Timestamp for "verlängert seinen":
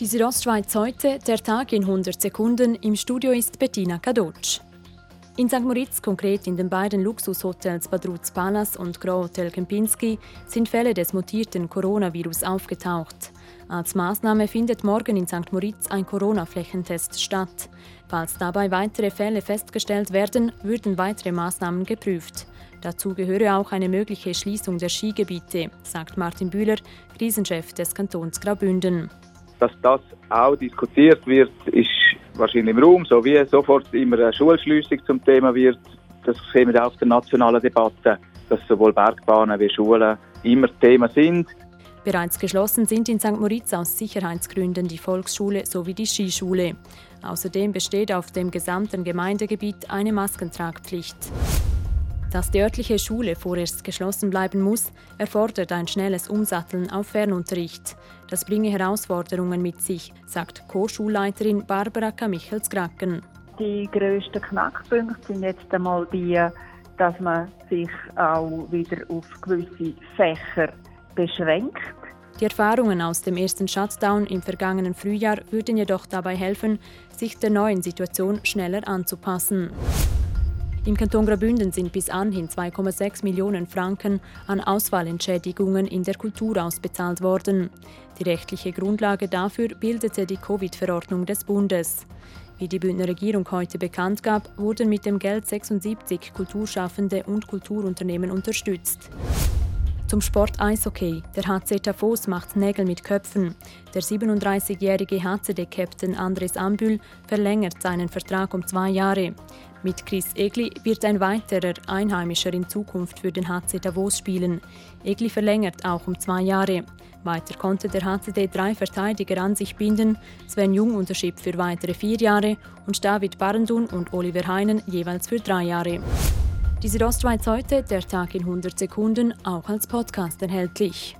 107.28-108.08